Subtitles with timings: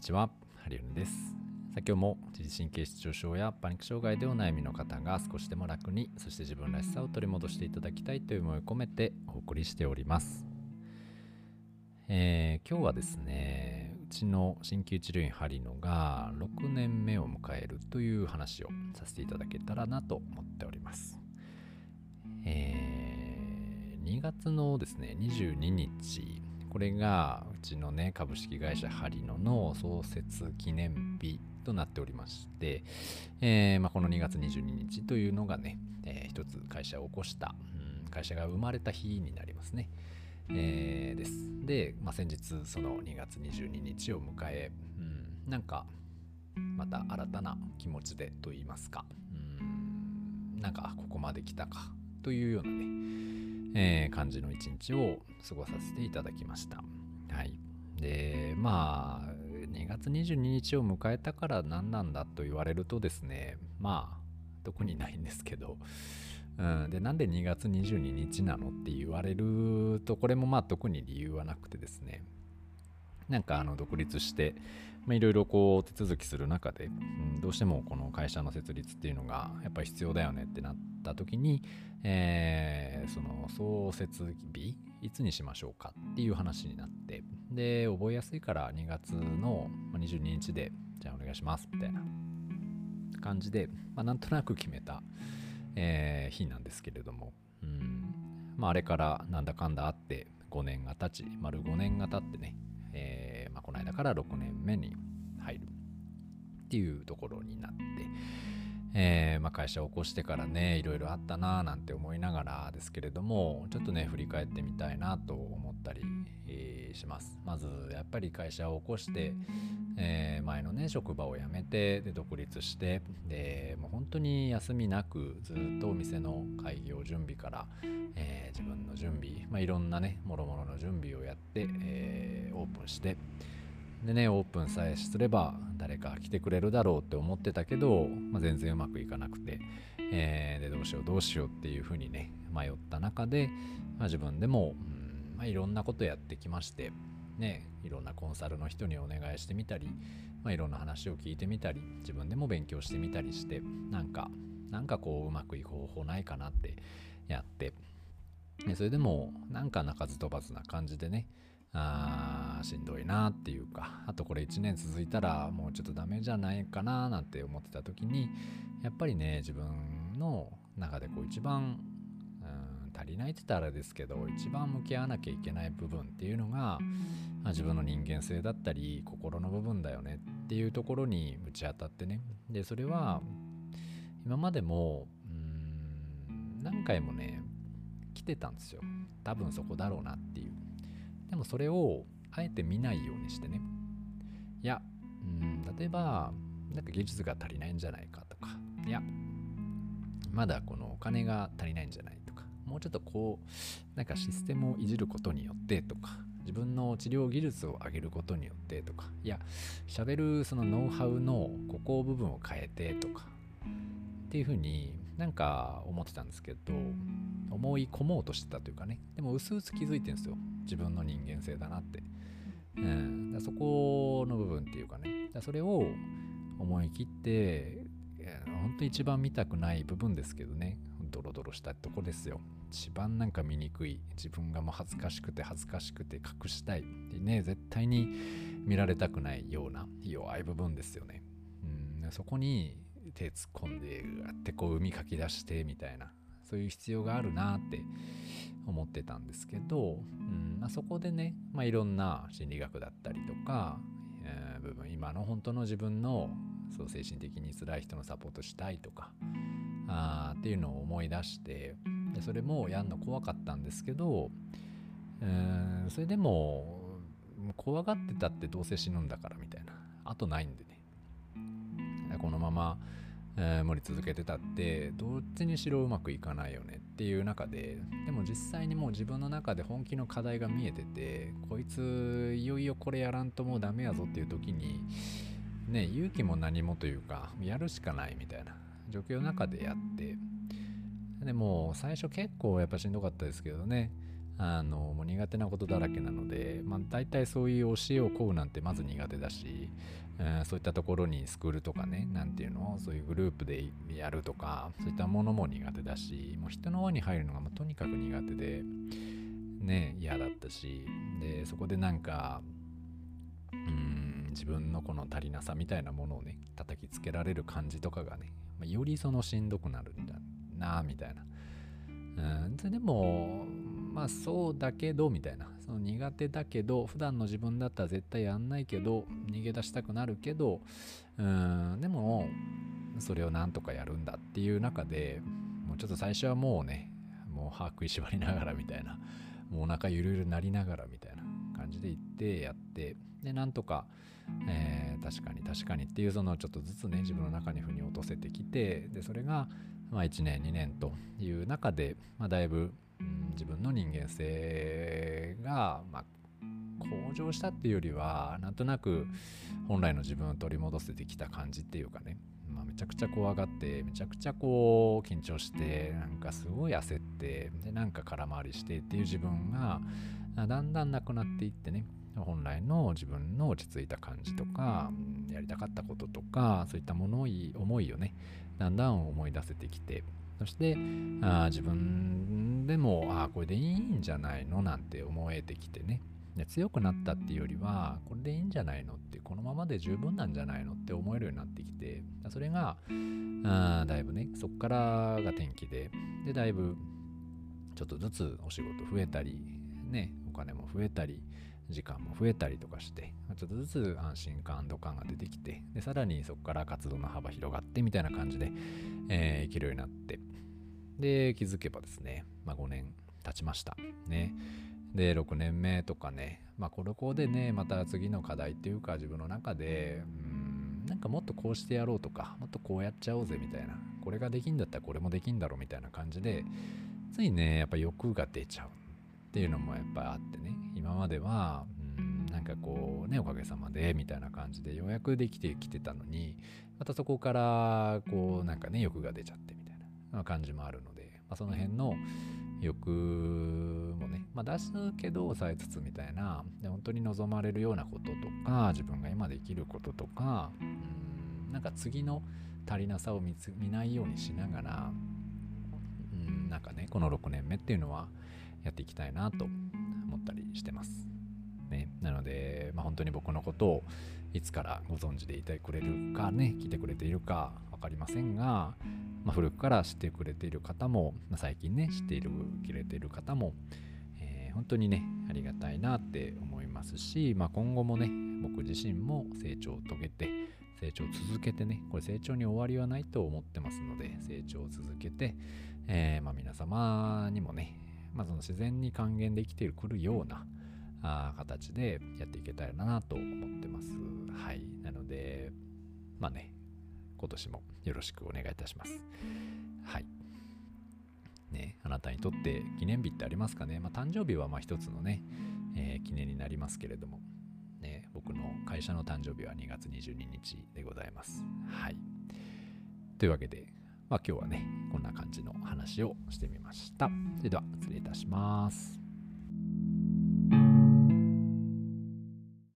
[0.00, 1.12] にちは、ハリウンです。
[1.74, 10.46] さ今日も自律神経失調症やパニック障害でお悩みの方が少しでも楽に、そして自分らしさを取り戻していただきたいという思いを込めてお送りしております。
[12.08, 21.20] えー、今日はですね、うちの鍼灸治療院ハリノが6年目を迎えるという話をさせていただけたらなと思っております。
[22.46, 32.84] えー、2月のですね、22日、これがうちのね株式会社ハリノの創設記念日となっておりまして、
[33.40, 37.54] えーまあ、この2月22日というのがね、えー、一つ会社を起こした、
[38.04, 39.90] うん、会社が生まれた日になりますね。
[40.48, 41.32] えー、です。
[41.64, 45.84] で、まあ、先日その2月22日を迎え、うん、なんか
[46.54, 49.04] また新たな気持ちでと言いますか、
[49.60, 52.84] うん、なんかここまで来たかというようなね、
[53.74, 56.82] えー、感じの一日を過ごさせていただきました。
[57.32, 57.54] はい。
[58.00, 59.34] で、まあ、
[59.72, 64.20] 2月22日を迎えたから何なんだと言われるとですね、まあ、
[64.64, 65.76] 特にないんですけど、
[66.58, 72.24] うん、で、なんで2月22日なのって言われると、これもまあ特に理由はなくてですね、
[73.30, 74.54] なんかあの独立して、
[75.08, 81.62] いろいろこう手続きする中で、うん、どうしてもこの会社の設立っていうのがやっぱり必要だよねってなった時に、
[82.04, 92.02] えー、その創設日いつにしましょうかっていう話になってで覚えやすいから2月の22日でじゃあお願いしますみたいな
[93.20, 95.02] 感じで、まあ、なんとなく決めた、
[95.76, 98.14] えー、日なんですけれども、うん
[98.56, 102.54] まあ、あれからなんだかんだあって5年が経ち丸5年が経ってね、
[103.60, 104.94] あ、この間から6年目に
[105.40, 105.68] 入る。
[106.66, 107.76] っていうところになって、
[108.94, 116.02] えー、まあ、会社を起こしてからねいろいろあったなーなんて思いながらですけれどもちょっとね振り返ってみたいなと思ったり、
[116.90, 117.38] えー、します。
[117.44, 119.32] まずやっぱり会社を起こして、
[119.96, 127.66] えー、前のね職場を辞めてで独立してでもう本当に休みなくずっとお店の開業準備から、
[128.16, 133.16] え自分の準備、まあ、いろんなねもろもろの準備をやって、えオープンして
[134.04, 139.60] でねオープンさえすれば誰か来てくれるだろうって思ってたけど、まあ、全然うまくいかなくて、
[140.12, 143.48] えー、でどうしようどうしようっていうふうにね迷った中で、
[143.98, 144.89] まあ、自分でも、うん
[145.40, 146.92] まあ、いろんなことやってきまして
[147.38, 149.86] ねいろんなコンサルの人にお願いしてみたり、
[150.44, 154.28] まあ、いろんな話を聞いてみたり自分でも勉強してみたりしてなんか
[154.70, 156.76] なんかこううまくいく方法ないかなって
[157.26, 157.72] やって
[158.66, 161.26] でそれでもなんか鳴かず飛ばずな感じでね
[161.72, 168.28] あーしんどいなっていうかあとこれ1年続いたらもうちょっとダメじゃないかななんて思ってた時に
[168.82, 171.80] やっぱりね自分の中でこう一番
[172.96, 176.78] 足りないって言ったらあれですけど一番向き合わなきゃいけない部分っていうのが、ま
[177.46, 182.20] あ、自分の人間性だったり心の部分だよねっていうところにぶち当たってね。
[182.48, 183.20] でそれは
[184.24, 187.40] 今までもうん何回もね
[188.14, 188.80] 来てたんですよ。
[189.24, 190.52] 多分そこだろうなっていう。
[191.30, 193.60] でもそれをあえて見ないようにしてね。
[194.62, 194.82] いや
[195.22, 196.32] うん例えば
[196.72, 198.48] なんか技術が足りないんじゃないかとか。
[198.86, 199.00] いや
[200.32, 202.18] まだこのお金が足りないんじゃない
[202.66, 209.38] もうちょっとこうなんかシステムをいじることによってとか自分の治療技術を上げることによってとかいや
[209.86, 213.24] 喋るそのノウハウのここ部分を変えてとか
[214.26, 216.58] っていうふうになんか思ってたんですけど
[217.50, 222.02] 思い込もうとしてたというかねでも薄々気づいてるんですよ自分の人間性だなって、
[222.76, 225.84] うん、だそこの部分っていうかねだそれを
[226.58, 227.78] 思い切って
[228.46, 230.78] 本当に一番見たくない部分ですけどね
[231.10, 232.40] ドロドロしたとこですよ。
[232.70, 234.00] 一番なんか見にくい。
[234.16, 236.80] 自分がもう恥ずかしくて恥ずかしくて隠したい。
[236.80, 241.22] ってね絶対に見られたくないような弱い部分ですよね、
[242.04, 242.76] うん、そこに
[243.14, 246.12] 手突っ込んでやってこう海かき出してみたいな
[246.48, 247.80] そういう必要があるなって
[248.66, 250.58] 思ってたんですけど、うん。
[250.60, 253.78] まあ、そこでね、まあ、いろんな心理学だったりとか、
[254.24, 256.30] えー、部分今の本当の自分の
[256.76, 259.12] そう精神的に辛い人のサポートしたいとか
[259.90, 261.74] あっていうのを思い出して
[262.14, 264.30] でそれもやんの怖かったんですけど、
[265.20, 266.80] えー、それでも
[267.56, 269.72] 怖がってたってどうせ死ぬんだからみたいな。
[270.04, 272.18] あとないんでね。
[272.18, 272.78] このまま、
[273.36, 276.80] えー、盛り続けてたってどっちにしろうまくいかないよね。
[276.80, 284.80] っていう中ででも実際にもう自分の中で本気の課題が見えててこいついよいよこれやらんともうダメやぞっていう時に
[285.66, 288.54] ね勇気も何もというかやるしかないみたいな。
[288.90, 290.16] 状況の中でやって
[291.24, 293.92] でも最初結構やっぱしんどかったですけどね。
[294.42, 299.68] あのもう苦手なことだらけなので、まあ、大体そういう教えを請うなんてまず苦手だし、
[300.18, 308.62] うん、そういったところにスクールとかね何ていうのそういうグループでやるとかそういったものも苦手だしもう人の輪に入るのがもうとにかく苦手で
[309.60, 310.86] ね嫌だったし
[311.20, 312.40] でそこでなんか
[313.52, 320.14] うん自分のこの足りなさみたいなものをね叩きつけられる感じとかがね、まあ、よりそのしんどくなるんだ
[320.58, 321.24] なみたいな。
[322.44, 323.46] うん、でも
[323.92, 325.48] まあそうだけどみたいな。
[325.64, 330.60] その苦手だけど普段の自分だったら絶対やんないけど逃げ出したくなるけど
[331.16, 332.26] うんでも
[332.98, 335.22] それをなんとかやるんだっていう中で
[335.68, 336.90] もうちょっと最初はもうね
[337.32, 338.98] もう歯食いしばりながらみたいな。
[339.50, 341.19] もうお腹ゆるゆるなりながらみたいな。
[341.70, 343.86] 感じで行ってやってでなんとか、
[344.48, 349.46] えー、確かに確かにっていうそのちょっとずつね自分の中に腑に落とせてきてでそれが
[349.90, 356.04] まあ1年2年という中で、まあ、だいぶうん自分の人間性が、まあ、
[356.80, 359.06] 向上したっていうよりはなんとなく
[359.68, 362.18] 本来の自分を取り戻せてきた感じっていうかね、
[362.52, 369.80] まあ、めちゃくちゃ怖がってめちゃくちゃこう緊張してなんかすごい焦ってでなんか空回りしてっていう自分が
[370.46, 374.90] だんだんなくなっていってね本来の自分の落ち着いた感じとか
[375.32, 378.14] やりたかったこととかそういったものを思いをね
[378.58, 380.04] だんだん思い出せてきて
[380.38, 380.76] そして
[381.22, 384.62] あ自分でもあこれでいいんじゃないの？
[384.62, 386.02] なんて思えてきてね
[386.48, 390.72] 強くなったっていうよりはこれでいいんじゃないのってこのままで十分なんじゃないの？
[390.72, 392.76] って思えるようになってきてそれが
[393.44, 394.76] あだいぶねそっから
[395.22, 395.90] が転機で
[396.26, 396.76] でだいぶ
[397.74, 399.38] ちょっとずつお仕事増えたり
[399.90, 401.22] ねお金も増えたり
[401.68, 408.50] 時間も増えたりとかしてちょっとずつ安心感安堵感が出てきてでさらにそこから活動の幅広がってみたいな感じで、
[409.08, 410.18] えー、生きるようになって
[410.98, 412.92] で気づけばですね、まあ、5年
[413.24, 413.76] 経ちました。
[414.06, 414.34] ね。
[414.94, 426.44] で6年目とかねまあこれこでねまた次の課題っていうか自分の中でうんなんかもっとこうしてやろうとかもっとこうやっちゃおうぜみたいなこれができんだったらこれもできんだろうみたいな感じで
[427.14, 428.79] ついねやっぱ欲が出ちゃう。
[429.30, 430.56] っていうのもやっぱりあってね。
[430.74, 431.64] 今までは
[431.98, 436.36] うんなんかこうねおかげさまでみたいな感じでようやくできてきてたのに
[436.80, 439.76] またそこからこうなんかね欲が出ちゃってみたい
[440.12, 441.94] な感じもあるので、まあ、その辺の
[442.60, 452.22] 欲もね、まあ、出すけど抑えつつみたいな本当に望まれるようなこととか自分が今できることとかうんなんか次の
[452.68, 454.92] 足りなさを見つ見ないようにしながら
[456.12, 458.08] うんなんかねこの6年目っていうのは
[458.64, 460.90] やっていきたいなと思ったりしてます。
[461.70, 463.84] ね、なので、まあ、本当に僕のことを
[464.32, 468.74] いつからご存知でいてくれるかね聞いてくれているか分かりませんが、
[469.24, 472.30] まあ、古くから知ってくれている方も、まあ、最近ね知っている
[472.66, 473.54] くれている方も、
[474.18, 478.10] えー、本当にねありがたいなって思いますし、まあ、今後もね
[478.42, 480.28] 僕自身も成長を遂げて
[480.80, 485.34] 成長を続けてねこれ成長に終わりはないと思ってますので成長を続けて、
[485.88, 490.44] えー、ま、皆様にもねまあ、その自然に還元できてくるような
[491.02, 493.88] あ形でやっていけたらなと思ってます。
[494.44, 494.62] はい。
[494.82, 495.52] なので、
[496.18, 496.50] まあね、
[497.16, 499.02] 今年もよろしくお願いいたします。
[499.84, 500.06] はい。
[501.50, 503.80] ね、あなたにとって記念日ってありますかね？
[503.80, 505.22] まあ、誕生日はまあ一つのね、
[505.76, 507.20] えー、記念になりますけれども、
[507.80, 511.42] ね、僕の会社の誕生日は2月22日でございます。
[511.68, 511.96] はい。
[513.18, 513.66] というわけで、
[514.10, 517.08] まあ、今日はね、こんな感じの話をしてみました。
[517.38, 518.99] それでは失礼いたします。